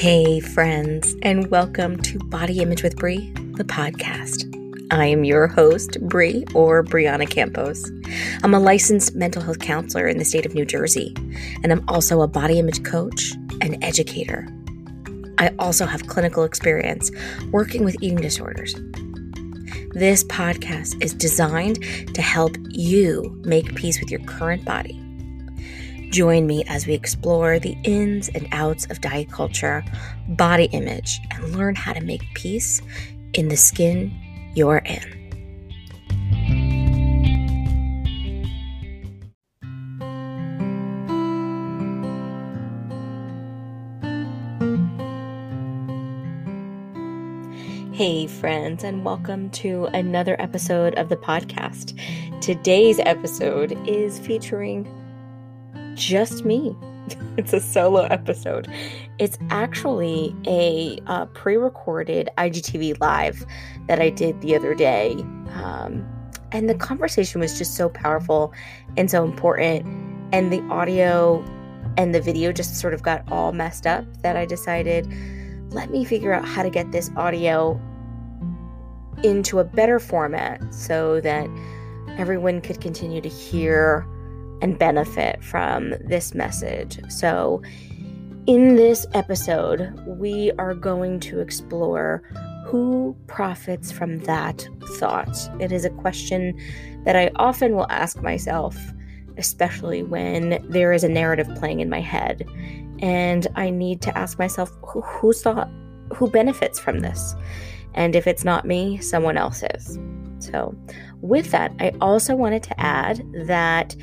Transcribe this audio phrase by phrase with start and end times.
[0.00, 4.46] Hey, friends, and welcome to Body Image with Brie, the podcast.
[4.90, 7.84] I am your host, Brie, or Brianna Campos.
[8.42, 11.14] I'm a licensed mental health counselor in the state of New Jersey,
[11.62, 14.48] and I'm also a body image coach and educator.
[15.36, 17.10] I also have clinical experience
[17.52, 18.72] working with eating disorders.
[19.92, 24.99] This podcast is designed to help you make peace with your current body
[26.10, 29.84] Join me as we explore the ins and outs of diet culture,
[30.26, 32.82] body image, and learn how to make peace
[33.32, 34.12] in the skin
[34.56, 35.20] you're in.
[47.92, 51.96] Hey, friends, and welcome to another episode of the podcast.
[52.40, 54.92] Today's episode is featuring
[56.00, 56.74] just me.
[57.36, 58.68] it's a solo episode.
[59.18, 63.44] It's actually a uh, pre recorded IGTV live
[63.86, 65.12] that I did the other day.
[65.52, 66.06] Um,
[66.52, 68.52] and the conversation was just so powerful
[68.96, 69.86] and so important.
[70.32, 71.44] And the audio
[71.96, 75.12] and the video just sort of got all messed up that I decided,
[75.70, 77.80] let me figure out how to get this audio
[79.22, 81.48] into a better format so that
[82.16, 84.06] everyone could continue to hear
[84.62, 87.00] and benefit from this message.
[87.10, 87.62] So,
[88.46, 92.22] in this episode, we are going to explore
[92.66, 95.50] who profits from that thought.
[95.60, 96.58] It is a question
[97.04, 98.76] that I often will ask myself,
[99.36, 102.48] especially when there is a narrative playing in my head.
[103.00, 105.70] And I need to ask myself who, thought,
[106.14, 107.34] who benefits from this?
[107.94, 109.98] And if it's not me, someone else is.
[110.38, 110.74] So,
[111.20, 113.94] with that, I also wanted to add that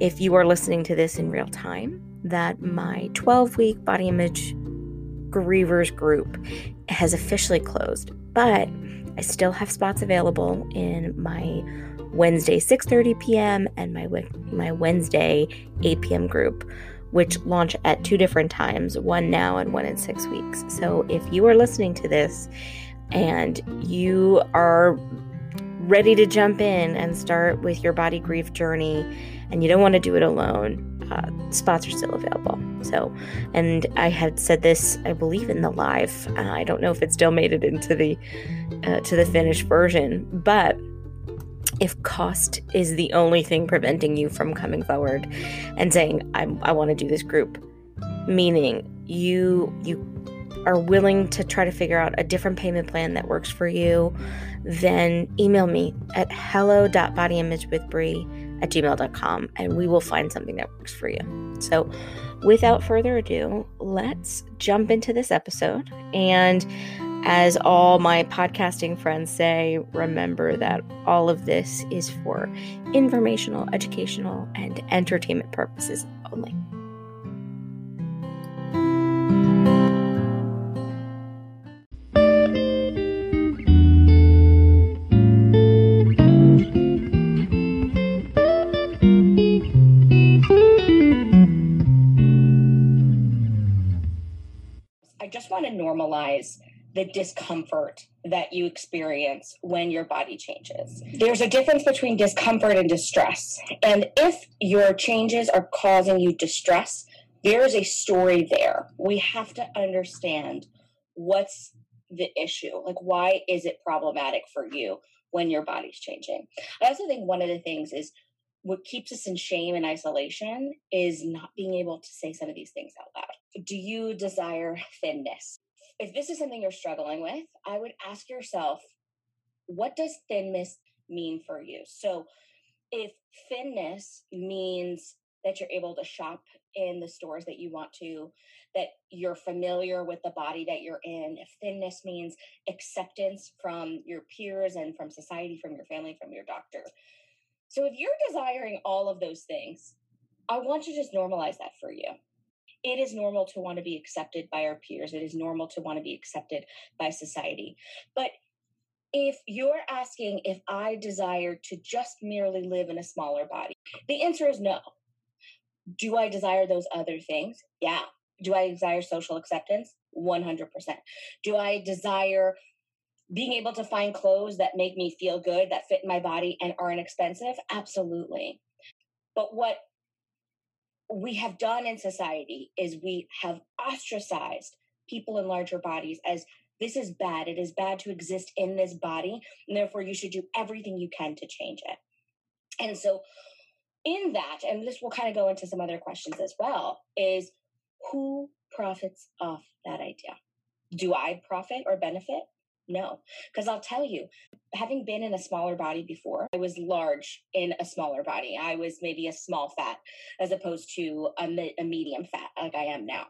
[0.00, 4.54] if you are listening to this in real time, that my 12 week body image
[5.30, 6.38] grievers group
[6.88, 8.68] has officially closed, but
[9.16, 11.62] I still have spots available in my
[12.12, 13.68] Wednesday 6:30 p.m.
[13.76, 14.06] and my
[14.50, 15.48] my Wednesday
[15.82, 16.26] 8 p.m.
[16.26, 16.70] group,
[17.10, 20.64] which launch at two different times, one now and one in 6 weeks.
[20.68, 22.48] So if you are listening to this
[23.10, 24.98] and you are
[25.80, 29.04] ready to jump in and start with your body grief journey
[29.52, 32.58] and you don't want to do it alone, uh, spots are still available.
[32.82, 33.14] So,
[33.54, 36.26] and I had said this, I believe, in the live.
[36.36, 38.18] Uh, I don't know if it still made it into the
[38.84, 40.78] uh, to the finished version, but
[41.80, 45.26] if cost is the only thing preventing you from coming forward
[45.76, 47.62] and saying i I want to do this group,
[48.26, 50.08] meaning you you
[50.66, 54.14] are willing to try to figure out a different payment plan that works for you,
[54.64, 61.08] then email me at hello.bodyimagewithbrie at gmail.com and we will find something that works for
[61.08, 61.54] you.
[61.60, 61.90] So,
[62.44, 65.92] without further ado, let's jump into this episode.
[66.14, 66.66] And
[67.24, 72.52] as all my podcasting friends say, remember that all of this is for
[72.92, 76.54] informational, educational, and entertainment purposes only.
[95.92, 96.58] Normalize
[96.94, 101.02] the discomfort that you experience when your body changes.
[101.14, 103.58] There's a difference between discomfort and distress.
[103.82, 107.06] And if your changes are causing you distress,
[107.42, 108.88] there's a story there.
[108.98, 110.66] We have to understand
[111.14, 111.72] what's
[112.10, 112.76] the issue.
[112.84, 114.98] Like, why is it problematic for you
[115.30, 116.46] when your body's changing?
[116.82, 118.12] I also think one of the things is
[118.62, 122.54] what keeps us in shame and isolation is not being able to say some of
[122.54, 123.64] these things out loud.
[123.66, 125.58] Do you desire thinness?
[126.02, 128.82] If this is something you're struggling with, I would ask yourself,
[129.66, 131.82] what does thinness mean for you?
[131.86, 132.26] So,
[132.90, 133.12] if
[133.48, 135.14] thinness means
[135.44, 136.42] that you're able to shop
[136.74, 138.32] in the stores that you want to,
[138.74, 142.34] that you're familiar with the body that you're in, if thinness means
[142.68, 146.82] acceptance from your peers and from society, from your family, from your doctor.
[147.68, 149.94] So, if you're desiring all of those things,
[150.48, 152.10] I want to just normalize that for you
[152.84, 155.12] it is normal to want to be accepted by our peers.
[155.12, 156.64] It is normal to want to be accepted
[156.98, 157.76] by society.
[158.16, 158.30] But
[159.12, 163.74] if you're asking if I desire to just merely live in a smaller body,
[164.08, 164.80] the answer is no.
[165.98, 167.58] Do I desire those other things?
[167.80, 168.00] Yeah.
[168.42, 169.94] Do I desire social acceptance?
[170.16, 170.66] 100%.
[171.44, 172.54] Do I desire
[173.32, 176.74] being able to find clothes that make me feel good, that fit my body, and
[176.78, 177.54] aren't expensive?
[177.70, 178.60] Absolutely.
[179.34, 179.78] But what
[181.12, 184.76] we have done in society is we have ostracized
[185.08, 186.44] people in larger bodies as
[186.80, 187.48] this is bad.
[187.48, 191.08] It is bad to exist in this body, and therefore you should do everything you
[191.16, 191.98] can to change it.
[192.80, 193.20] And so,
[194.04, 197.52] in that, and this will kind of go into some other questions as well, is
[198.10, 200.34] who profits off that idea?
[200.96, 202.42] Do I profit or benefit?
[202.92, 203.20] No,
[203.52, 204.26] because I'll tell you,
[204.74, 208.58] having been in a smaller body before, I was large in a smaller body.
[208.60, 209.96] I was maybe a small fat
[210.38, 213.26] as opposed to a, a medium fat like I am now.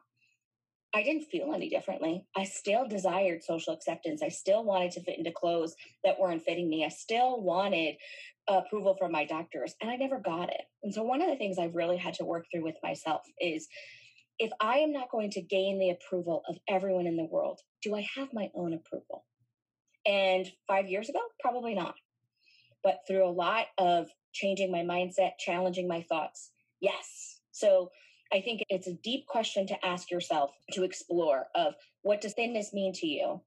[0.94, 2.26] I didn't feel any differently.
[2.36, 4.20] I still desired social acceptance.
[4.22, 5.74] I still wanted to fit into clothes
[6.04, 6.84] that weren't fitting me.
[6.84, 7.94] I still wanted
[8.48, 10.62] approval from my doctors, and I never got it.
[10.82, 13.68] And so, one of the things I've really had to work through with myself is
[14.38, 17.94] if I am not going to gain the approval of everyone in the world, do
[17.94, 19.24] I have my own approval?
[20.06, 21.94] And five years ago, probably not.
[22.82, 26.50] But through a lot of changing my mindset, challenging my thoughts,
[26.80, 27.40] yes.
[27.52, 27.90] So,
[28.32, 32.72] I think it's a deep question to ask yourself to explore of what does thinness
[32.72, 33.42] mean to you?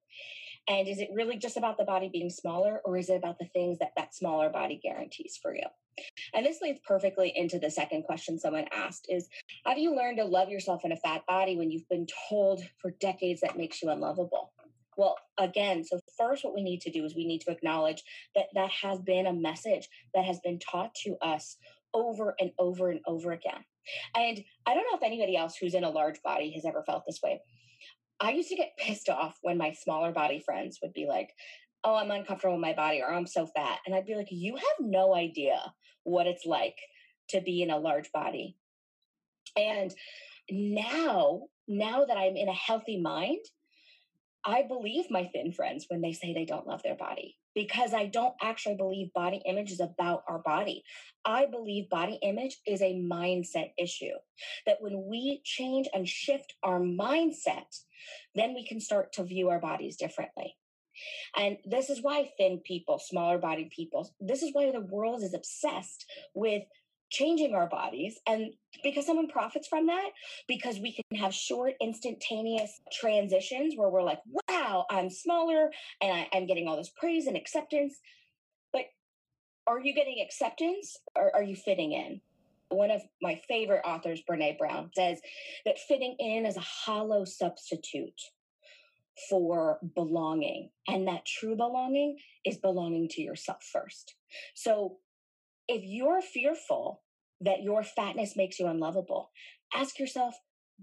[0.67, 3.47] And is it really just about the body being smaller or is it about the
[3.47, 5.65] things that that smaller body guarantees for you?
[6.33, 9.27] And this leads perfectly into the second question someone asked is
[9.73, 12.91] do you learn to love yourself in a fat body when you've been told for
[12.99, 14.53] decades that makes you unlovable?
[14.97, 18.03] Well, again, so first, what we need to do is we need to acknowledge
[18.35, 21.57] that that has been a message that has been taught to us
[21.93, 23.63] over and over and over again.
[24.15, 27.03] And I don't know if anybody else who's in a large body has ever felt
[27.05, 27.41] this way.
[28.19, 31.31] I used to get pissed off when my smaller body friends would be like,
[31.83, 33.77] Oh, I'm uncomfortable with my body or oh, I'm so fat.
[33.85, 35.59] And I'd be like, You have no idea
[36.03, 36.77] what it's like
[37.29, 38.57] to be in a large body.
[39.55, 39.93] And
[40.49, 43.39] now, now that I'm in a healthy mind,
[44.45, 48.05] I believe my thin friends when they say they don't love their body because I
[48.05, 50.83] don't actually believe body image is about our body.
[51.25, 54.13] I believe body image is a mindset issue.
[54.67, 57.79] That when we change and shift our mindset,
[58.35, 60.55] then we can start to view our bodies differently.
[61.35, 65.33] And this is why thin people, smaller bodied people, this is why the world is
[65.33, 66.63] obsessed with
[67.11, 68.53] changing our bodies and
[68.83, 70.09] because someone profits from that
[70.47, 74.19] because we can have short instantaneous transitions where we're like
[74.49, 75.69] wow i'm smaller
[76.01, 77.99] and I, am getting all this praise and acceptance.
[78.73, 78.85] But
[79.67, 82.21] are you getting acceptance or are you fitting in?
[82.69, 85.19] One of my favorite authors Brené Brown says
[85.65, 88.19] that fitting in is a hollow substitute
[89.29, 94.15] for belonging and that true belonging is belonging to yourself first.
[94.55, 94.97] So
[95.67, 97.01] if you're fearful
[97.41, 99.31] that your fatness makes you unlovable,
[99.73, 100.35] ask yourself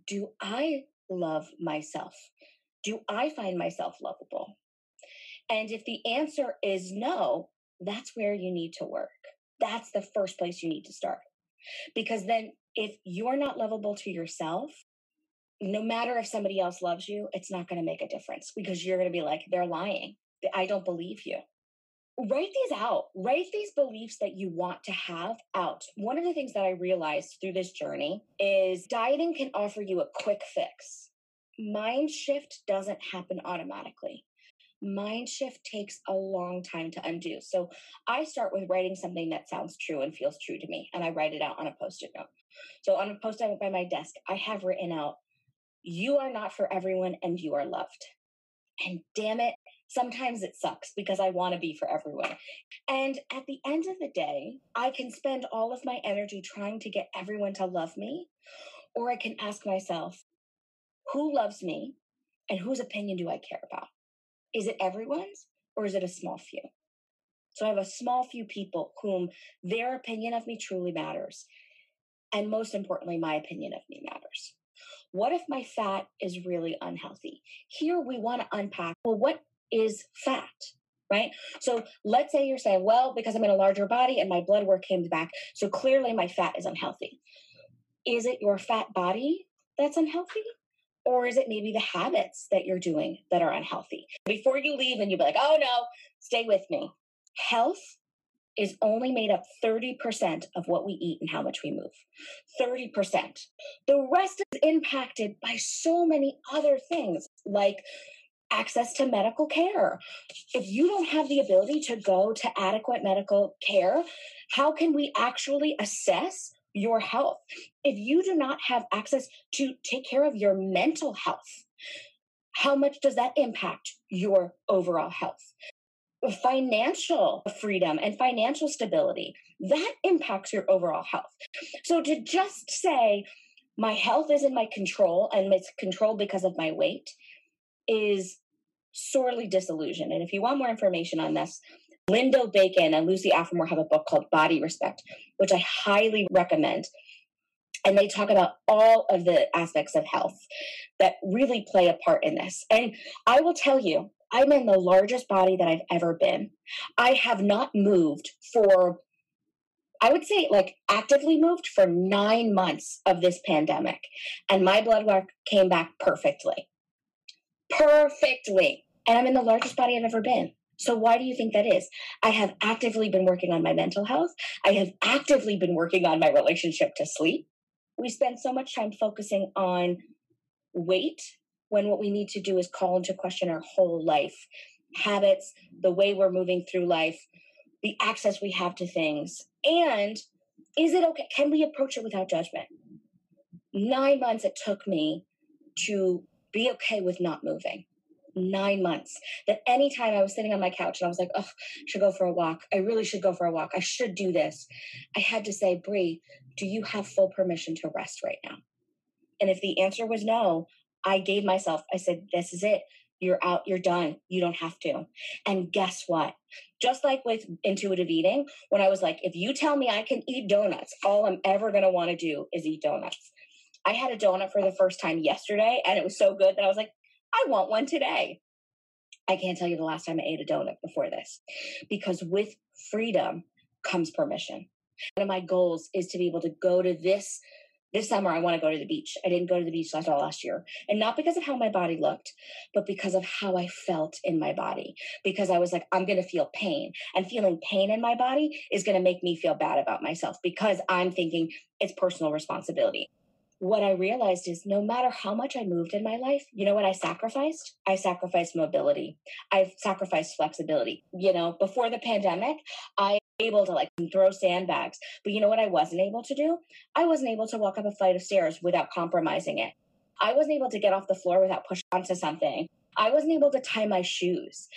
[0.07, 2.15] Do I love myself?
[2.85, 4.59] Do I find myself lovable?
[5.51, 7.51] And if the answer is no,
[7.81, 9.11] that's where you need to work.
[9.61, 11.19] That's the first place you need to start.
[11.95, 14.71] Because then, if you're not lovable to yourself,
[15.61, 18.85] no matter if somebody else loves you, it's not going to make a difference because
[18.85, 20.17] you're going to be like, they're lying.
[20.55, 21.39] I don't believe you
[22.19, 23.07] write these out.
[23.15, 25.85] Write these beliefs that you want to have out.
[25.97, 30.01] One of the things that i realized through this journey is dieting can offer you
[30.01, 31.11] a quick fix.
[31.59, 34.25] Mind shift doesn't happen automatically.
[34.83, 37.39] Mind shift takes a long time to undo.
[37.41, 37.71] So
[38.09, 41.11] i start with writing something that sounds true and feels true to me and i
[41.11, 42.27] write it out on a post-it note.
[42.83, 45.17] So on a post-it note by my desk i have written out
[45.85, 48.07] you are not for everyone and you are loved.
[48.87, 49.55] And damn it
[49.93, 52.37] Sometimes it sucks because I want to be for everyone.
[52.89, 56.81] And at the end of the day, I can spend all of my energy trying
[56.81, 58.29] to get everyone to love me,
[58.95, 60.25] or I can ask myself,
[61.13, 61.95] who loves me
[62.49, 63.89] and whose opinion do I care about?
[64.55, 65.47] Is it everyone's
[65.77, 66.63] or is it a small few?
[67.53, 69.29] So I have a small few people whom
[69.63, 71.45] their opinion of me truly matters.
[72.33, 74.55] And most importantly, my opinion of me matters.
[75.11, 77.43] What if my fat is really unhealthy?
[77.69, 80.49] Here we want to unpack well, what is fat
[81.13, 81.31] right?
[81.61, 84.65] So let's say you're saying, well, because I'm in a larger body and my blood
[84.67, 87.21] work came back, so clearly my fat is unhealthy.
[88.07, 89.47] Is it your fat body
[89.79, 90.41] that's unhealthy?
[91.05, 94.07] Or is it maybe the habits that you're doing that are unhealthy?
[94.25, 95.85] Before you leave and you'll be like, oh no,
[96.21, 96.91] stay with me.
[97.37, 97.99] Health
[98.57, 101.93] is only made up 30% of what we eat and how much we move.
[102.61, 103.39] 30%.
[103.87, 107.83] The rest is impacted by so many other things like
[108.53, 109.99] access to medical care.
[110.55, 114.05] If you don't have the ability to go to adequate medical care,
[114.51, 117.39] how can we actually assess your health?
[117.85, 121.65] If you do not have access to take care of your mental health,
[122.53, 125.55] how much does that impact your overall health?
[126.43, 131.35] Financial freedom and financial stability, that impacts your overall health.
[131.85, 133.25] So to just say,
[133.77, 137.11] my health is in my control and it's controlled because of my weight
[137.89, 138.39] is
[138.93, 140.13] sorely disillusioned.
[140.13, 141.61] And if you want more information on this,
[142.11, 145.03] Lindo Bacon and Lucy Aphramor have a book called Body Respect,
[145.39, 146.85] which I highly recommend.
[147.85, 150.39] And they talk about all of the aspects of health
[150.99, 152.65] that really play a part in this.
[152.71, 152.95] And
[153.27, 156.51] I will tell you, I'm in the largest body that I've ever been.
[156.97, 159.01] I have not moved for,
[160.01, 164.01] I would say, like actively moved for nine months of this pandemic.
[164.49, 166.69] And my blood work came back perfectly.
[167.79, 168.85] Perfectly.
[169.07, 170.53] And I'm in the largest body I've ever been.
[170.79, 171.89] So, why do you think that is?
[172.23, 174.31] I have actively been working on my mental health.
[174.65, 177.47] I have actively been working on my relationship to sleep.
[177.99, 179.99] We spend so much time focusing on
[180.75, 181.23] weight
[181.69, 184.47] when what we need to do is call into question our whole life
[184.95, 187.19] habits, the way we're moving through life,
[187.83, 189.47] the access we have to things.
[189.65, 190.17] And
[190.79, 191.29] is it okay?
[191.35, 192.67] Can we approach it without judgment?
[193.73, 195.25] Nine months it took me
[195.87, 197.85] to be okay with not moving
[198.35, 201.43] nine months that anytime I was sitting on my couch and I was like, oh,
[201.43, 202.63] I should go for a walk.
[202.73, 203.73] I really should go for a walk.
[203.75, 204.67] I should do this.
[205.17, 206.21] I had to say, Brie,
[206.57, 208.57] do you have full permission to rest right now?
[209.41, 210.67] And if the answer was no,
[211.05, 212.83] I gave myself, I said, this is it.
[213.21, 214.17] You're out, you're done.
[214.29, 215.07] You don't have to.
[215.47, 216.35] And guess what?
[216.81, 220.23] Just like with intuitive eating, when I was like, if you tell me I can
[220.29, 223.32] eat donuts, all I'm ever going to want to do is eat donuts.
[223.85, 226.65] I had a donut for the first time yesterday and it was so good that
[226.65, 226.91] I was like,
[227.35, 228.41] I want one today.
[229.29, 231.41] I can't tell you the last time I ate a donut before this
[231.89, 232.55] because with
[232.91, 233.45] freedom
[233.83, 234.67] comes permission.
[235.17, 237.41] One of my goals is to be able to go to this
[237.93, 239.19] this summer I want to go to the beach.
[239.23, 240.65] I didn't go to the beach last all last year.
[240.89, 242.33] And not because of how my body looked,
[242.73, 244.95] but because of how I felt in my body.
[245.23, 246.93] Because I was like, I'm gonna feel pain.
[247.15, 250.79] And feeling pain in my body is gonna make me feel bad about myself because
[250.89, 253.11] I'm thinking it's personal responsibility
[253.63, 256.75] what I realized is no matter how much I moved in my life, you know
[256.75, 257.77] what I sacrificed?
[257.87, 259.19] I sacrificed mobility.
[259.53, 261.05] I've sacrificed flexibility.
[261.15, 262.57] You know, before the pandemic,
[262.99, 264.99] I able to like throw sandbags.
[265.23, 266.59] But you know what I wasn't able to do?
[266.97, 269.73] I wasn't able to walk up a flight of stairs without compromising it.
[270.21, 272.67] I wasn't able to get off the floor without pushing onto something.
[272.97, 274.69] I wasn't able to tie my shoes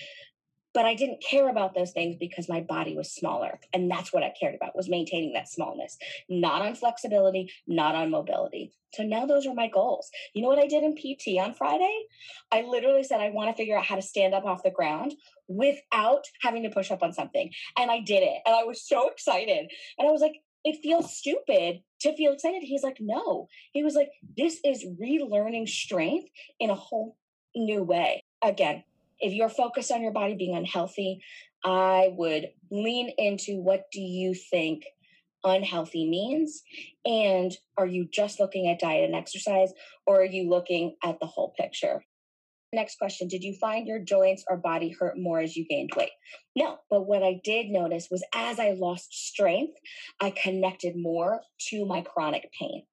[0.76, 3.62] but I didn't care about those things because my body was smaller.
[3.74, 5.98] And that's what I cared about was maintaining that smallness,
[6.30, 8.74] not on flexibility, not on mobility.
[8.94, 10.12] So now those are my goals.
[10.34, 12.06] You know what I did in PT on Friday?
[12.52, 15.14] I literally said, I want to figure out how to stand up off the ground
[15.48, 17.52] without having to push up on something.
[17.78, 18.42] And I did it.
[18.46, 19.72] And I was so excited.
[19.98, 22.64] And I was like, it feels stupid to feel excited.
[22.64, 23.48] He's like, no.
[23.72, 26.28] He was like, this is relearning strength
[26.60, 27.16] in a whole
[27.56, 28.24] new way.
[28.44, 28.84] Again,
[29.20, 31.22] if you're focused on your body being unhealthy,
[31.64, 34.86] I would lean into what do you think
[35.44, 36.62] unhealthy means?
[37.06, 39.72] And are you just looking at diet and exercise,
[40.06, 42.04] or are you looking at the whole picture?
[42.74, 46.12] Next question Did you find your joints or body hurt more as you gained weight?
[46.56, 49.78] No, but what I did notice was as I lost strength,
[50.20, 52.84] I connected more to my chronic pain.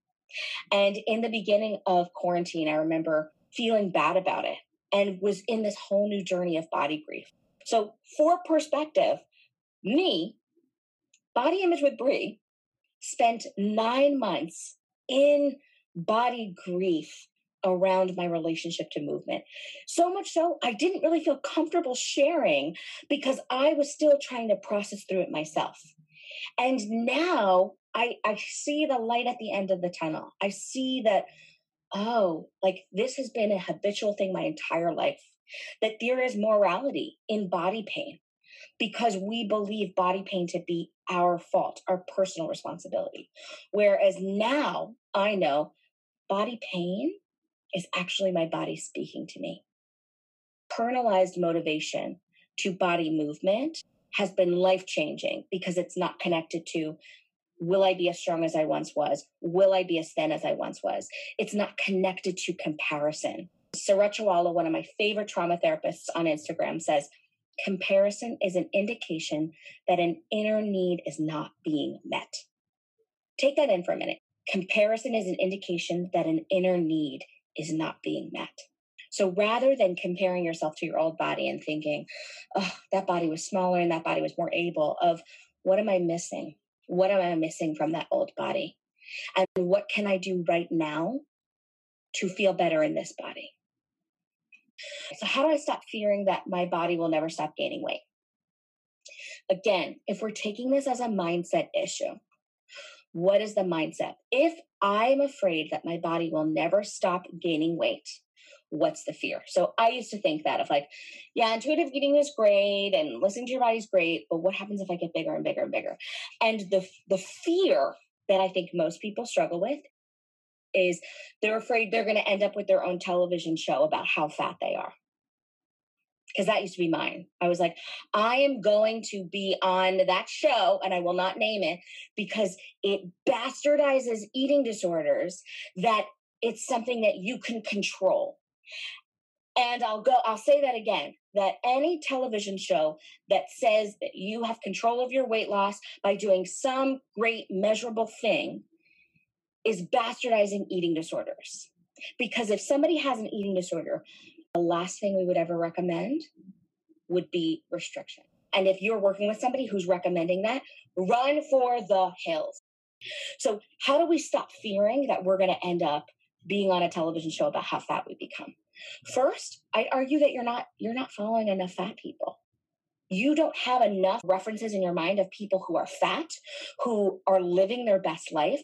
[0.71, 4.57] And in the beginning of quarantine, I remember feeling bad about it
[4.93, 7.27] and was in this whole new journey of body grief.
[7.65, 9.19] So, for perspective,
[9.83, 10.37] me,
[11.35, 12.41] Body Image with Brie,
[13.01, 14.77] spent nine months
[15.09, 15.57] in
[15.95, 17.29] body grief
[17.65, 19.45] around my relationship to movement.
[19.87, 22.77] So much so, I didn't really feel comfortable sharing
[23.09, 25.81] because I was still trying to process through it myself.
[26.59, 30.33] And now I, I see the light at the end of the tunnel.
[30.41, 31.27] I see that
[31.95, 35.21] oh, like this has been a habitual thing my entire life,
[35.81, 38.19] that there is morality in body pain
[38.79, 43.31] because we believe body pain to be our fault, our personal responsibility.
[43.71, 45.73] Whereas now I know
[46.29, 47.15] body pain
[47.75, 49.63] is actually my body speaking to me.
[50.73, 52.21] Internalized motivation
[52.59, 53.79] to body movement
[54.15, 56.97] has been life changing because it's not connected to
[57.63, 59.25] Will I be as strong as I once was?
[59.41, 61.07] Will I be as thin as I once was?
[61.39, 63.49] It's not connected to comparison.
[63.77, 67.09] Sarat Chawla, one of my favorite trauma therapists on Instagram, says
[67.65, 69.53] comparison is an indication
[69.87, 72.35] that an inner need is not being met.
[73.39, 74.19] Take that in for a minute.
[74.51, 77.21] Comparison is an indication that an inner need
[77.57, 78.59] is not being met.
[79.13, 82.07] So rather than comparing yourself to your old body and thinking,
[82.57, 85.23] oh, that body was smaller and that body was more able, of
[85.63, 86.57] what am I missing?
[86.93, 88.77] What am I missing from that old body?
[89.35, 91.21] And what can I do right now
[92.17, 93.53] to feel better in this body?
[95.17, 98.03] So, how do I stop fearing that my body will never stop gaining weight?
[99.51, 102.19] Again, if we're taking this as a mindset issue,
[103.13, 104.17] what is the mindset?
[104.31, 108.07] If I'm afraid that my body will never stop gaining weight,
[108.73, 109.43] what's the fear?
[109.47, 110.89] So I used to think that of like,
[111.35, 114.81] yeah, intuitive eating is great and listening to your body is great, but what happens
[114.81, 115.97] if I get bigger and bigger and bigger?
[116.41, 117.95] And the the fear
[118.29, 119.81] that I think most people struggle with
[120.75, 121.01] is
[121.43, 124.57] they're afraid they're going to end up with their own television show about how fat
[124.61, 124.95] they are.
[126.29, 127.27] Because that used to be mine.
[127.43, 127.77] I was like,
[128.15, 131.81] I am going to be on that show, and I will not name it
[132.17, 135.43] because it bastardizes eating disorders
[135.77, 136.07] that
[136.41, 138.39] it's something that you can control.
[139.57, 142.99] And I'll go, I'll say that again that any television show
[143.29, 148.11] that says that you have control of your weight loss by doing some great measurable
[148.21, 148.63] thing
[149.65, 151.71] is bastardizing eating disorders.
[152.19, 154.05] Because if somebody has an eating disorder,
[154.55, 156.23] the last thing we would ever recommend
[157.09, 158.25] would be restriction.
[158.55, 160.63] And if you're working with somebody who's recommending that,
[160.97, 162.63] run for the hills.
[163.39, 166.07] So, how do we stop fearing that we're going to end up
[166.47, 168.55] being on a television show about how fat we become?
[169.15, 172.39] First, I'd argue that you're not you're not following enough fat people.
[173.09, 176.31] You don't have enough references in your mind of people who are fat,
[176.83, 178.63] who are living their best life,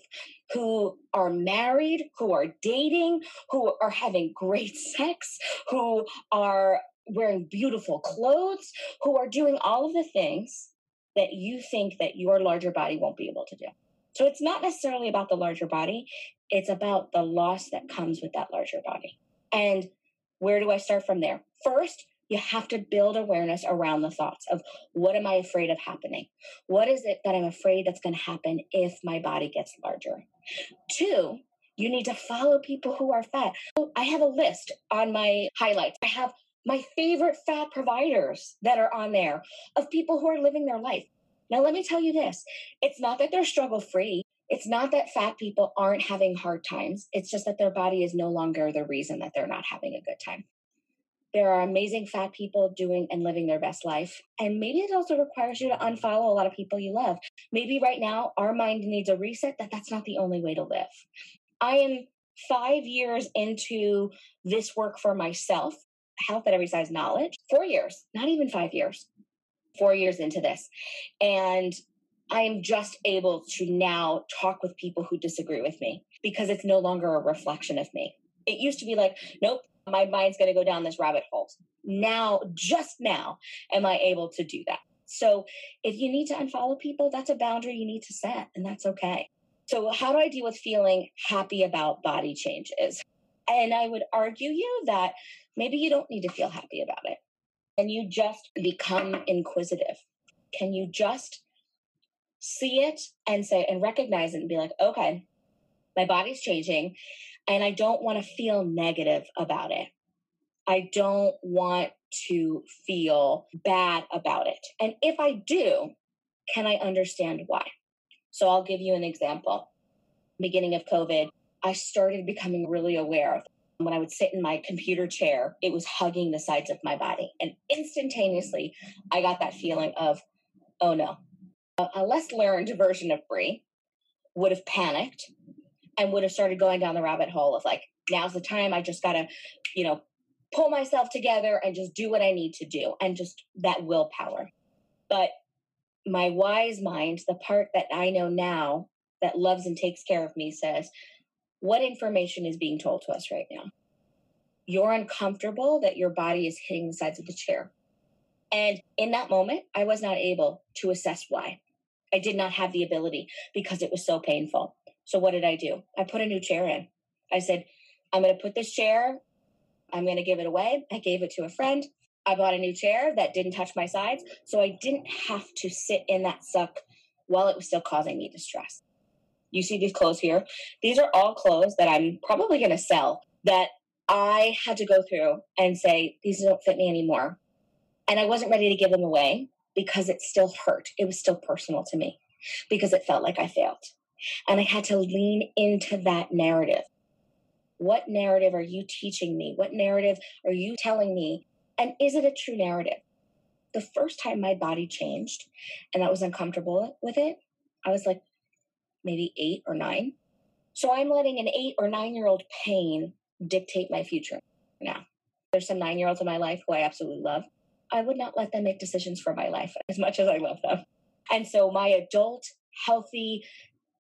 [0.55, 5.39] who are married, who are dating, who are having great sex,
[5.69, 8.73] who are wearing beautiful clothes,
[9.03, 10.71] who are doing all of the things
[11.15, 13.67] that you think that your larger body won't be able to do.
[14.15, 16.07] So it's not necessarily about the larger body,
[16.51, 19.19] it's about the loss that comes with that larger body.
[19.53, 19.89] And
[20.39, 21.43] where do I start from there?
[21.65, 24.61] First, you have to build awareness around the thoughts of
[24.93, 26.27] what am I afraid of happening?
[26.67, 30.25] What is it that I'm afraid that's going to happen if my body gets larger?
[30.93, 31.39] Two,
[31.77, 33.53] you need to follow people who are fat.
[33.97, 35.97] I have a list on my highlights.
[36.03, 36.33] I have
[36.67, 39.43] my favorite fat providers that are on there
[39.77, 41.07] of people who are living their life.
[41.51, 42.45] Now, let me tell you this
[42.83, 44.23] it's not that they're struggle free.
[44.49, 47.09] It's not that fat people aren't having hard times.
[47.13, 50.01] It's just that their body is no longer the reason that they're not having a
[50.01, 50.45] good time.
[51.35, 54.23] There are amazing fat people doing and living their best life.
[54.41, 57.19] And maybe it also requires you to unfollow a lot of people you love.
[57.53, 60.63] Maybe right now our mind needs a reset that that's not the only way to
[60.63, 60.87] live.
[61.61, 62.07] I am
[62.49, 64.11] five years into
[64.45, 65.75] this work for myself,
[66.27, 69.07] health at every size knowledge, four years, not even five years,
[69.79, 70.69] four years into this.
[71.21, 71.75] And
[72.31, 76.65] I am just able to now talk with people who disagree with me because it's
[76.65, 78.15] no longer a reflection of me.
[78.47, 81.51] It used to be like, nope, my mind's going to go down this rabbit hole.
[81.85, 83.39] Now, just now,
[83.73, 84.81] am I able to do that?
[85.07, 85.47] So
[85.83, 88.85] if you need to unfollow people, that's a boundary you need to set, and that's
[88.85, 89.31] okay.
[89.65, 93.03] So, how do I deal with feeling happy about body changes?
[93.49, 95.13] And I would argue you that
[95.57, 97.19] maybe you don't need to feel happy about it.
[97.79, 99.97] And you just become inquisitive.
[100.53, 101.43] Can you just
[102.41, 105.25] see it and say and recognize it and be like, okay,
[105.97, 106.95] my body's changing
[107.49, 109.89] and I don't want to feel negative about it.
[110.67, 111.91] I don't want
[112.29, 114.67] to feel bad about it.
[114.81, 115.91] And if I do,
[116.55, 117.65] can I understand why?
[118.31, 119.71] So I'll give you an example.
[120.39, 121.31] Beginning of COVID,
[121.65, 123.43] I started becoming really aware of
[123.79, 126.97] when I would sit in my computer chair, it was hugging the sides of my
[126.97, 127.33] body.
[127.41, 128.75] And instantaneously,
[129.13, 130.21] I got that feeling of,
[130.81, 131.17] oh no.
[131.79, 133.63] A less learned version of Brie
[134.35, 135.31] would have panicked
[135.97, 138.75] and would have started going down the rabbit hole of like, now's the time.
[138.75, 139.29] I just got to,
[139.77, 140.03] you know,
[140.53, 144.51] pull myself together and just do what I need to do and just that willpower.
[145.09, 145.31] But
[146.07, 148.89] my wise mind, the part that I know now
[149.23, 150.91] that loves and takes care of me, says,
[151.61, 153.65] what information is being told to us right now?
[154.67, 157.71] You're uncomfortable that your body is hitting the sides of the chair.
[158.51, 161.61] And in that moment, I was not able to assess why.
[162.13, 164.77] I did not have the ability because it was so painful.
[165.05, 165.83] So what did I do?
[165.99, 166.89] I put a new chair in.
[167.33, 167.65] I said,
[168.13, 169.19] I'm going to put this chair,
[169.93, 170.85] I'm going to give it away.
[170.93, 171.85] I gave it to a friend.
[172.27, 174.23] I bought a new chair that didn't touch my sides.
[174.45, 176.81] So I didn't have to sit in that suck
[177.27, 178.83] while it was still causing me distress.
[179.51, 180.45] You see these clothes here?
[180.83, 183.69] These are all clothes that I'm probably going to sell that
[184.09, 187.39] I had to go through and say, these don't fit me anymore.
[188.09, 190.89] And I wasn't ready to give them away because it still hurt.
[190.99, 192.19] It was still personal to me
[192.69, 193.85] because it felt like I failed.
[194.49, 196.83] And I had to lean into that narrative.
[197.77, 199.53] What narrative are you teaching me?
[199.55, 201.47] What narrative are you telling me?
[201.79, 202.99] And is it a true narrative?
[203.73, 205.45] The first time my body changed
[205.95, 207.37] and I was uncomfortable with it,
[207.87, 208.21] I was like
[209.05, 210.15] maybe eight or nine.
[210.75, 213.13] So I'm letting an eight or nine year old pain
[213.47, 214.41] dictate my future
[214.81, 215.07] now.
[215.53, 217.45] There's some nine year olds in my life who I absolutely love.
[217.93, 220.59] I would not let them make decisions for my life as much as I love
[220.63, 220.85] them.
[221.31, 222.47] And so my adult,
[222.87, 223.45] healthy,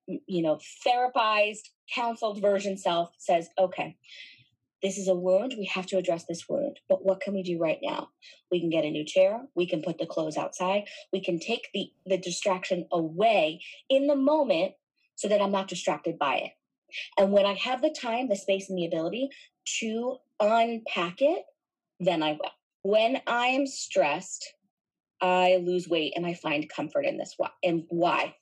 [0.06, 3.96] you know, therapized, counseled version self says, okay,
[4.82, 5.54] this is a wound.
[5.58, 6.78] We have to address this wound.
[6.88, 8.10] But what can we do right now?
[8.50, 9.40] We can get a new chair.
[9.54, 10.84] We can put the clothes outside.
[11.12, 14.74] We can take the, the distraction away in the moment
[15.16, 16.52] so that I'm not distracted by it.
[17.18, 19.30] And when I have the time, the space, and the ability
[19.80, 21.44] to unpack it,
[22.00, 22.50] then I will.
[22.82, 24.54] When I am stressed,
[25.20, 27.36] I lose weight and I find comfort in this.
[27.62, 28.36] And why?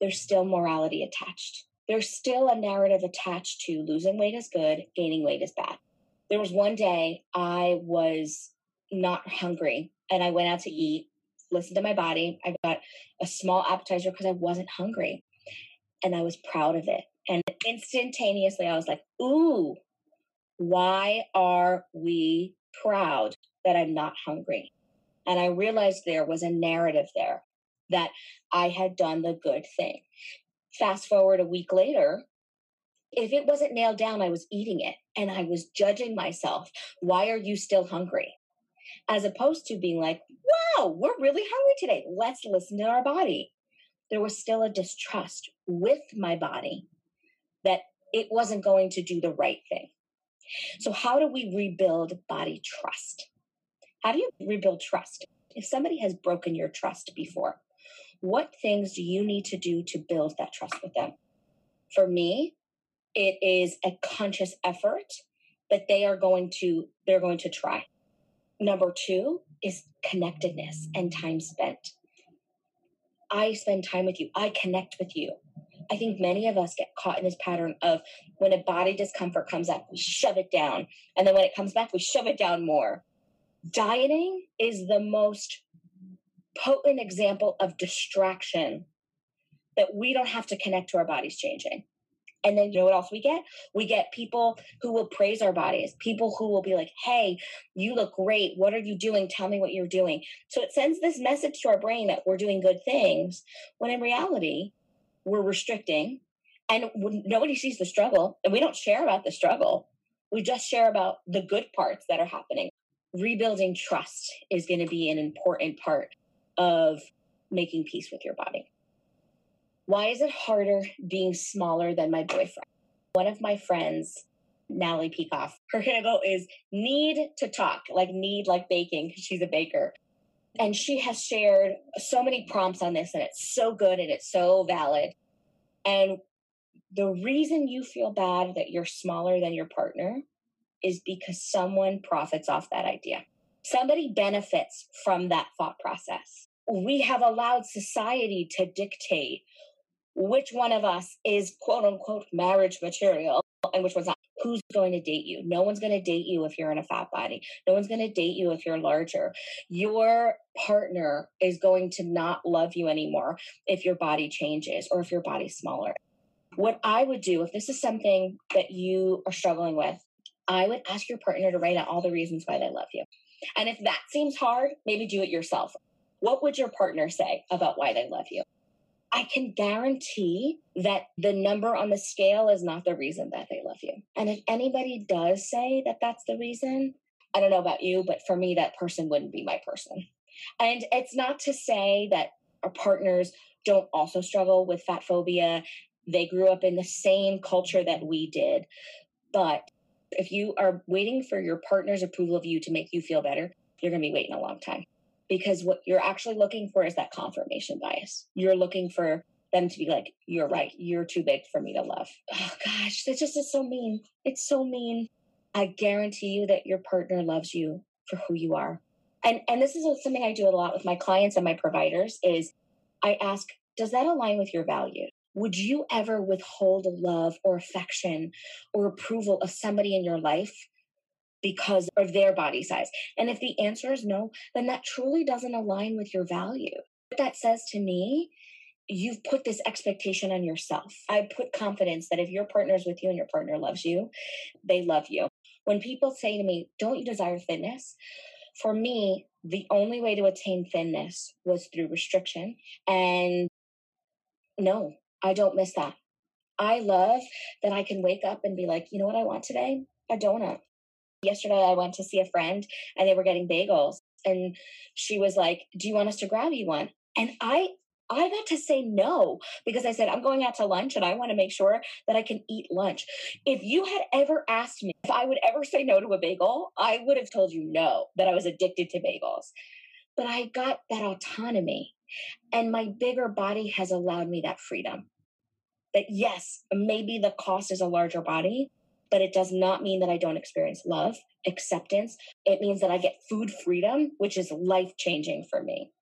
[0.00, 1.64] There's still morality attached.
[1.88, 5.76] There's still a narrative attached to losing weight is good, gaining weight is bad.
[6.30, 8.50] There was one day I was
[8.92, 11.08] not hungry and I went out to eat,
[11.50, 12.38] listened to my body.
[12.44, 12.78] I got
[13.20, 15.24] a small appetizer because I wasn't hungry
[16.02, 17.04] and I was proud of it.
[17.28, 19.76] And instantaneously, I was like, ooh,
[20.56, 24.72] why are we proud that I'm not hungry?
[25.26, 27.42] And I realized there was a narrative there
[27.90, 28.10] that
[28.52, 30.00] I had done the good thing.
[30.78, 32.22] Fast forward a week later,
[33.12, 36.70] if it wasn't nailed down, I was eating it and I was judging myself.
[37.00, 38.34] Why are you still hungry?
[39.08, 40.20] As opposed to being like,
[40.78, 42.04] wow, we're really hungry today.
[42.08, 43.52] Let's listen to our body.
[44.10, 46.86] There was still a distrust with my body
[47.64, 47.80] that
[48.12, 49.88] it wasn't going to do the right thing.
[50.80, 53.28] So, how do we rebuild body trust?
[54.02, 55.26] How do you rebuild trust?
[55.54, 57.60] If somebody has broken your trust before,
[58.20, 61.14] what things do you need to do to build that trust with them?
[61.94, 62.54] For me,
[63.14, 65.12] it is a conscious effort
[65.70, 67.86] that they are going to they're going to try.
[68.60, 71.94] Number 2 is connectedness and time spent.
[73.30, 74.30] I spend time with you.
[74.34, 75.32] I connect with you.
[75.90, 78.00] I think many of us get caught in this pattern of
[78.38, 80.86] when a body discomfort comes up, we shove it down.
[81.16, 83.04] And then when it comes back, we shove it down more.
[83.68, 85.62] Dieting is the most
[86.58, 88.86] potent example of distraction
[89.76, 91.84] that we don't have to connect to our bodies changing.
[92.42, 93.42] And then you know what else we get?
[93.74, 97.38] We get people who will praise our bodies, people who will be like, hey,
[97.74, 98.52] you look great.
[98.56, 99.28] What are you doing?
[99.28, 100.22] Tell me what you're doing.
[100.48, 103.42] So it sends this message to our brain that we're doing good things,
[103.78, 104.72] when in reality,
[105.26, 106.20] we're restricting
[106.70, 109.88] and nobody sees the struggle and we don't share about the struggle.
[110.32, 112.69] We just share about the good parts that are happening.
[113.12, 116.14] Rebuilding trust is going to be an important part
[116.56, 117.00] of
[117.50, 118.70] making peace with your body.
[119.86, 122.66] Why is it harder being smaller than my boyfriend?
[123.12, 124.24] One of my friends,
[124.68, 129.48] Natalie Peacock, her handle is knead to talk, like knead like baking, because she's a
[129.48, 129.92] baker.
[130.58, 134.30] And she has shared so many prompts on this, and it's so good and it's
[134.30, 135.10] so valid.
[135.84, 136.18] And
[136.94, 140.22] the reason you feel bad that you're smaller than your partner
[140.82, 143.22] is because someone profits off that idea.
[143.64, 146.48] Somebody benefits from that thought process.
[146.70, 149.42] We have allowed society to dictate
[150.14, 154.16] which one of us is quote unquote marriage material and which one's not.
[154.42, 155.42] Who's going to date you?
[155.44, 157.42] No one's going to date you if you're in a fat body.
[157.66, 159.34] No one's going to date you if you're larger.
[159.68, 165.12] Your partner is going to not love you anymore if your body changes or if
[165.12, 165.92] your body's smaller.
[166.56, 170.02] What I would do if this is something that you are struggling with,
[170.48, 173.04] I would ask your partner to write out all the reasons why they love you.
[173.56, 175.74] And if that seems hard, maybe do it yourself.
[176.20, 178.42] What would your partner say about why they love you?
[179.12, 183.60] I can guarantee that the number on the scale is not the reason that they
[183.64, 183.94] love you.
[184.16, 186.94] And if anybody does say that that's the reason,
[187.34, 190.06] I don't know about you, but for me, that person wouldn't be my person.
[190.60, 192.28] And it's not to say that
[192.62, 193.32] our partners
[193.64, 195.64] don't also struggle with fat phobia.
[196.06, 198.66] They grew up in the same culture that we did.
[199.32, 199.62] But
[200.12, 203.50] if you are waiting for your partner's approval of you to make you feel better,
[203.80, 204.84] you're going to be waiting a long time
[205.28, 208.26] because what you're actually looking for is that confirmation bias.
[208.34, 211.82] You're looking for them to be like, you're right, you're too big for me to
[211.82, 212.08] love.
[212.34, 214.00] Oh gosh, that just is so mean.
[214.24, 215.08] It's so mean.
[215.54, 218.80] I guarantee you that your partner loves you for who you are.
[219.24, 222.18] And and this is something I do a lot with my clients and my providers
[222.22, 222.52] is
[223.02, 225.10] I ask, does that align with your values?
[225.34, 228.32] Would you ever withhold love or affection
[228.72, 230.54] or approval of somebody in your life
[231.42, 232.90] because of their body size?
[233.16, 236.76] And if the answer is no, then that truly doesn't align with your value.
[237.08, 238.30] What that says to me,
[238.88, 240.94] you've put this expectation on yourself.
[241.08, 244.10] I put confidence that if your partner is with you and your partner loves you,
[244.64, 245.28] they love you.
[245.64, 247.94] When people say to me, Don't you desire thinness?
[248.60, 252.56] For me, the only way to attain thinness was through restriction.
[252.88, 253.48] And
[254.58, 255.94] no, I don't miss that.
[256.58, 257.22] I love
[257.62, 259.84] that I can wake up and be like, you know what I want today?
[260.10, 260.60] A donut.
[261.22, 263.96] Yesterday, I went to see a friend and they were getting bagels.
[264.24, 264.56] And
[264.94, 266.90] she was like, Do you want us to grab you one?
[267.16, 267.68] And I
[268.10, 271.14] I got to say no because I said, I'm going out to lunch and I
[271.14, 273.06] want to make sure that I can eat lunch.
[273.46, 276.72] If you had ever asked me if I would ever say no to a bagel,
[276.76, 279.52] I would have told you no, that I was addicted to bagels.
[280.16, 281.94] But I got that autonomy
[282.52, 285.06] and my bigger body has allowed me that freedom.
[285.94, 288.70] That yes, maybe the cost is a larger body,
[289.10, 292.16] but it does not mean that I don't experience love, acceptance.
[292.44, 295.92] It means that I get food freedom, which is life changing for me.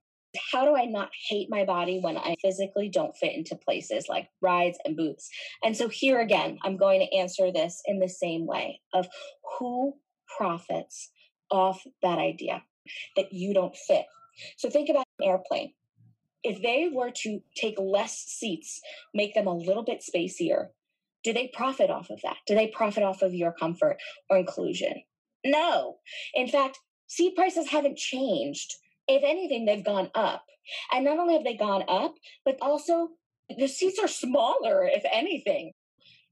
[0.53, 4.29] How do I not hate my body when I physically don't fit into places like
[4.43, 5.31] rides and booths?
[5.65, 9.09] And so here again, I'm going to answer this in the same way of
[9.59, 9.95] who
[10.37, 11.11] profits
[11.51, 12.63] off that idea
[13.17, 14.05] that you don't fit.
[14.59, 15.73] So think about an airplane.
[16.45, 18.81] If they were to take less seats,
[19.13, 20.69] make them a little bit spacier,
[21.25, 22.37] do they profit off of that?
[22.47, 23.99] Do they profit off of your comfort
[24.31, 25.03] or inclusion?
[25.45, 25.97] No.
[26.35, 28.75] In fact, seat prices haven't changed.
[29.09, 30.45] If anything, they've gone up.
[30.93, 33.11] And not only have they gone up, but also
[33.57, 35.73] the seats are smaller, if anything.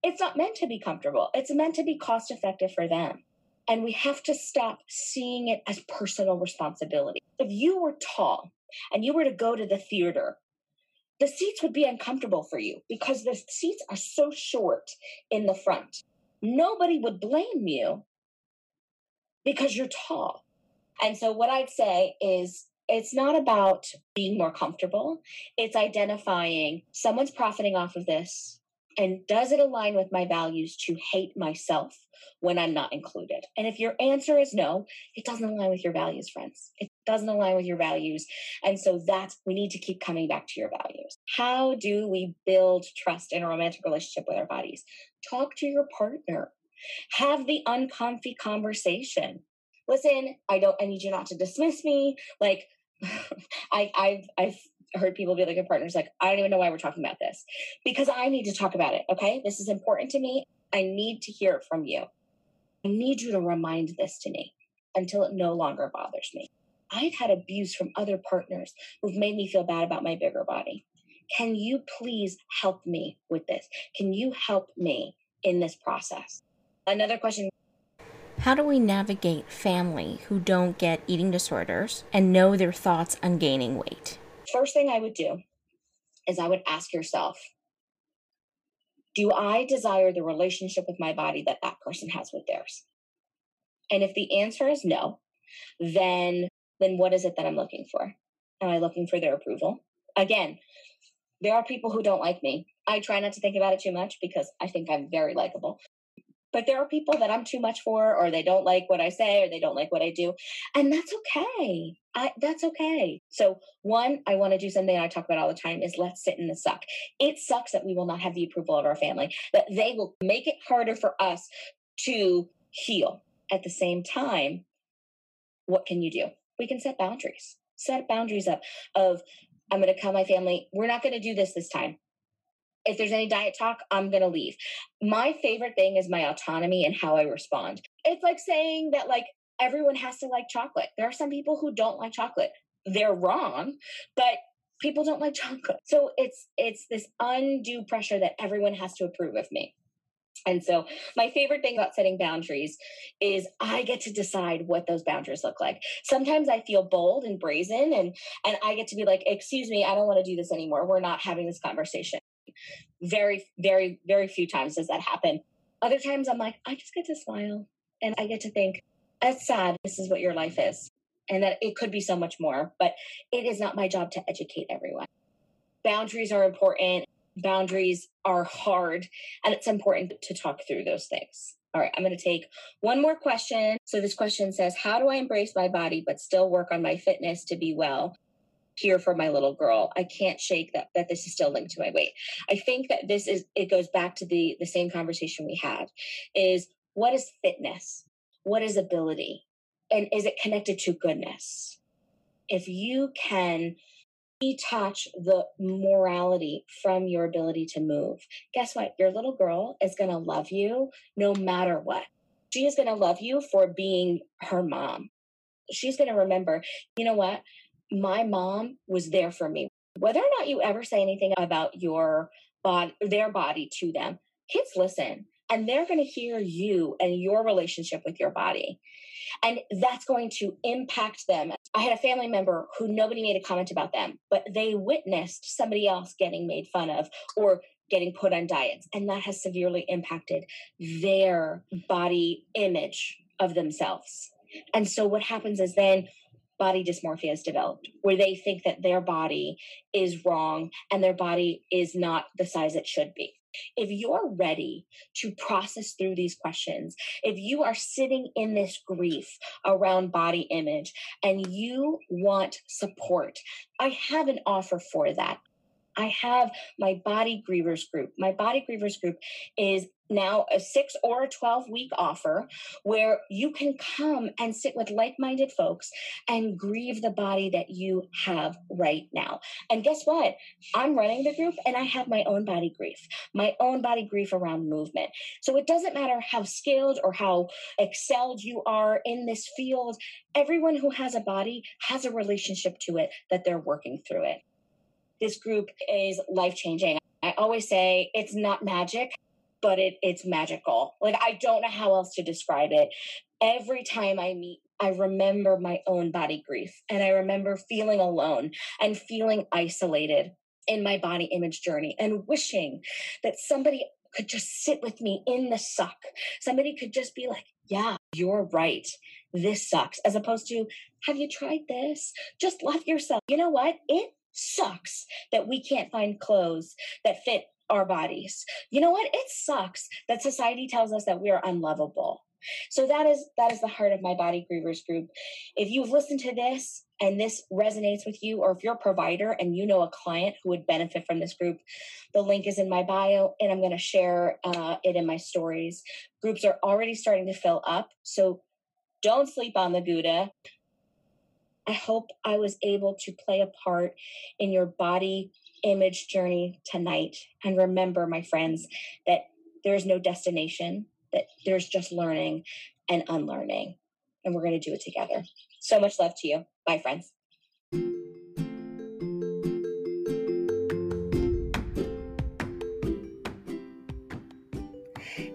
[0.03, 3.25] It's not meant to be comfortable, it's meant to be cost effective for them.
[3.69, 7.19] And we have to stop seeing it as personal responsibility.
[7.38, 8.53] If you were tall
[8.92, 10.37] and you were to go to the theater
[11.18, 14.90] the seats would be uncomfortable for you because the seats are so short
[15.31, 16.02] in the front.
[16.42, 18.05] Nobody would blame you
[19.44, 20.44] because you're tall.
[21.02, 25.22] And so, what I'd say is it's not about being more comfortable,
[25.57, 28.61] it's identifying someone's profiting off of this.
[28.98, 31.98] And does it align with my values to hate myself
[32.40, 33.44] when I'm not included?
[33.57, 36.70] And if your answer is no, it doesn't align with your values, friends.
[36.79, 38.27] It doesn't align with your values.
[38.64, 41.19] And so that's, we need to keep coming back to your values.
[41.37, 44.85] How do we build trust in a romantic relationship with our bodies?
[45.29, 46.51] Talk to your partner,
[47.12, 49.40] have the uncomfy conversation.
[49.88, 52.16] Listen, I don't, I need you not to dismiss me.
[52.40, 52.64] Like,
[53.73, 54.59] I, I've, I've
[54.95, 57.19] heard people be like, a partner's like, I don't even know why we're talking about
[57.21, 57.45] this
[57.85, 59.03] because I need to talk about it.
[59.11, 59.42] Okay.
[59.45, 60.45] This is important to me.
[60.73, 62.05] I need to hear it from you.
[62.85, 64.55] I need you to remind this to me
[64.95, 66.49] until it no longer bothers me.
[66.90, 68.72] I've had abuse from other partners
[69.03, 70.85] who've made me feel bad about my bigger body.
[71.37, 73.68] Can you please help me with this?
[73.96, 76.42] Can you help me in this process?
[76.87, 77.49] Another question
[78.38, 83.38] How do we navigate family who don't get eating disorders and know their thoughts on
[83.38, 84.18] gaining weight?
[84.53, 85.42] First thing I would do
[86.29, 87.38] is I would ask yourself
[89.16, 92.85] Do I desire the relationship with my body that that person has with theirs?
[93.90, 95.18] And if the answer is no,
[95.81, 96.49] then
[96.81, 98.15] then what is it that I'm looking for?
[98.61, 99.79] Am I looking for their approval?
[100.17, 100.59] Again,
[101.41, 102.67] there are people who don't like me.
[102.87, 105.79] I try not to think about it too much because I think I'm very likable.
[106.53, 109.11] But there are people that I'm too much for, or they don't like what I
[109.11, 110.33] say, or they don't like what I do.
[110.75, 111.97] And that's okay.
[112.15, 113.21] I, that's okay.
[113.29, 116.25] So, one, I want to do something I talk about all the time is let's
[116.25, 116.81] sit in the suck.
[117.21, 120.17] It sucks that we will not have the approval of our family, that they will
[120.23, 121.47] make it harder for us
[122.07, 123.23] to heal.
[123.53, 124.65] At the same time,
[125.67, 126.27] what can you do?
[126.59, 127.57] We can set boundaries.
[127.77, 128.61] Set boundaries up
[128.95, 129.23] of
[129.71, 131.99] I'm going to tell my family, we're not going to do this this time.
[132.85, 134.57] If there's any diet talk, I'm going to leave.
[135.03, 137.83] My favorite thing is my autonomy and how I respond.
[138.05, 139.27] It's like saying that like
[139.61, 140.88] everyone has to like chocolate.
[140.97, 142.51] There are some people who don't like chocolate.
[142.85, 143.75] They're wrong,
[144.14, 144.37] but
[144.81, 145.81] people don't like chocolate.
[145.85, 149.75] So it's it's this undue pressure that everyone has to approve of me.
[150.46, 152.78] And so, my favorite thing about setting boundaries
[153.20, 155.82] is I get to decide what those boundaries look like.
[156.04, 159.85] Sometimes I feel bold and brazen, and and I get to be like, "Excuse me,
[159.85, 160.87] I don't want to do this anymore.
[160.87, 162.20] We're not having this conversation."
[163.02, 165.40] Very, very, very few times does that happen.
[165.82, 167.66] Other times, I'm like, I just get to smile,
[168.00, 168.82] and I get to think,
[169.20, 169.76] "That's sad.
[169.82, 170.90] This is what your life is."
[171.28, 172.94] And that it could be so much more, but
[173.32, 175.06] it is not my job to educate everyone.
[175.82, 177.04] Boundaries are important
[177.37, 179.09] boundaries are hard
[179.44, 181.57] and it's important to talk through those things.
[181.75, 182.46] All right, I'm going to take
[182.81, 183.77] one more question.
[183.85, 186.96] So this question says, How do I embrace my body but still work on my
[186.96, 188.16] fitness to be well?
[188.77, 189.90] Here for my little girl.
[189.96, 192.12] I can't shake that that this is still linked to my weight.
[192.51, 195.87] I think that this is it goes back to the the same conversation we had
[196.35, 198.05] is what is fitness?
[198.42, 199.44] What is ability?
[199.90, 201.79] And is it connected to goodness?
[202.49, 203.77] If you can
[204.40, 208.94] detach the morality from your ability to move, guess what?
[208.99, 212.05] Your little girl is going to love you no matter what.
[212.51, 215.11] She is going to love you for being her mom.
[215.70, 216.62] She's going to remember,
[216.96, 217.42] you know what?
[217.90, 219.68] My mom was there for me.
[219.99, 222.31] Whether or not you ever say anything about your
[222.62, 224.18] body, their body to them,
[224.51, 225.27] kids listen.
[225.50, 228.80] And they're going to hear you and your relationship with your body.
[229.42, 231.52] And that's going to impact them.
[231.74, 235.56] I had a family member who nobody made a comment about them, but they witnessed
[235.56, 238.88] somebody else getting made fun of or getting put on diets.
[238.94, 240.44] And that has severely impacted
[240.80, 244.30] their body image of themselves.
[244.74, 246.09] And so what happens is then
[246.59, 249.59] body dysmorphia is developed where they think that their body
[249.92, 253.35] is wrong and their body is not the size it should be.
[253.77, 259.38] If you're ready to process through these questions, if you are sitting in this grief
[259.64, 260.92] around body image
[261.23, 263.38] and you want support,
[263.81, 265.38] I have an offer for that.
[265.96, 268.12] I have my body grievers group.
[268.18, 269.16] My body grievers group
[269.56, 272.48] is now a six or a 12 week offer
[272.82, 275.90] where you can come and sit with like minded folks
[276.28, 279.40] and grieve the body that you have right now.
[279.70, 280.37] And guess what?
[280.74, 282.98] I'm running the group and I have my own body grief,
[283.35, 285.11] my own body grief around movement.
[285.42, 289.96] So it doesn't matter how skilled or how excelled you are in this field,
[290.35, 294.38] everyone who has a body has a relationship to it that they're working through it.
[295.20, 296.98] This group is life changing.
[297.22, 299.12] I always say it's not magic
[299.62, 300.94] but it it's magical.
[301.00, 302.88] Like I don't know how else to describe it.
[303.42, 308.50] Every time I meet I remember my own body grief and I remember feeling alone
[308.81, 310.33] and feeling isolated
[310.66, 312.83] in my body image journey and wishing
[313.22, 315.96] that somebody could just sit with me in the suck.
[316.40, 318.87] Somebody could just be like, yeah, you're right.
[319.33, 319.98] This sucks.
[320.05, 320.66] As opposed to,
[321.05, 322.12] have you tried this?
[322.40, 323.22] Just love yourself.
[323.29, 323.74] You know what?
[323.88, 328.44] It sucks that we can't find clothes that fit our bodies.
[328.70, 329.11] You know what?
[329.12, 332.22] It sucks that society tells us that we are unlovable.
[332.70, 335.09] So that is that is the heart of my body grievers group.
[335.57, 339.33] If you've listened to this and this resonates with you, or if you're a provider
[339.33, 341.59] and you know a client who would benefit from this group,
[342.14, 345.16] the link is in my bio, and I'm going to share uh, it in my
[345.16, 345.83] stories.
[346.22, 348.42] Groups are already starting to fill up, so
[349.03, 350.31] don't sleep on the Gouda.
[351.68, 353.94] I hope I was able to play a part
[354.38, 355.33] in your body
[355.64, 357.16] image journey tonight.
[357.44, 358.68] And remember, my friends,
[359.07, 359.22] that
[359.64, 362.44] there's no destination, that there's just learning
[362.88, 363.76] and unlearning.
[364.24, 365.24] And we're going to do it together.
[365.61, 366.46] So much love to you.
[366.66, 367.12] Bye, friends.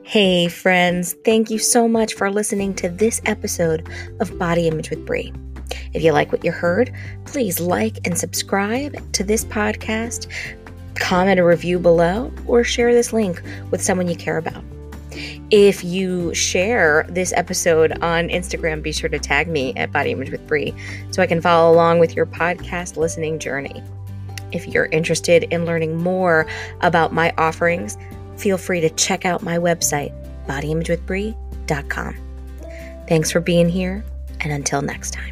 [0.04, 3.88] Hey, friends, thank you so much for listening to this episode
[4.20, 5.34] of Body Image with Brie.
[5.94, 6.94] If you like what you heard,
[7.26, 10.28] please like and subscribe to this podcast,
[10.96, 14.64] comment a review below, or share this link with someone you care about.
[15.50, 20.32] If you share this episode on Instagram, be sure to tag me at Body Image
[20.32, 20.74] with Brie
[21.12, 23.84] so I can follow along with your podcast listening journey.
[24.54, 26.48] If you're interested in learning more
[26.82, 27.98] about my offerings,
[28.38, 30.14] feel free to check out my website,
[30.48, 32.18] bodyimagewithbrie.com.
[33.08, 34.06] Thanks for being here,
[34.40, 35.31] and until next time.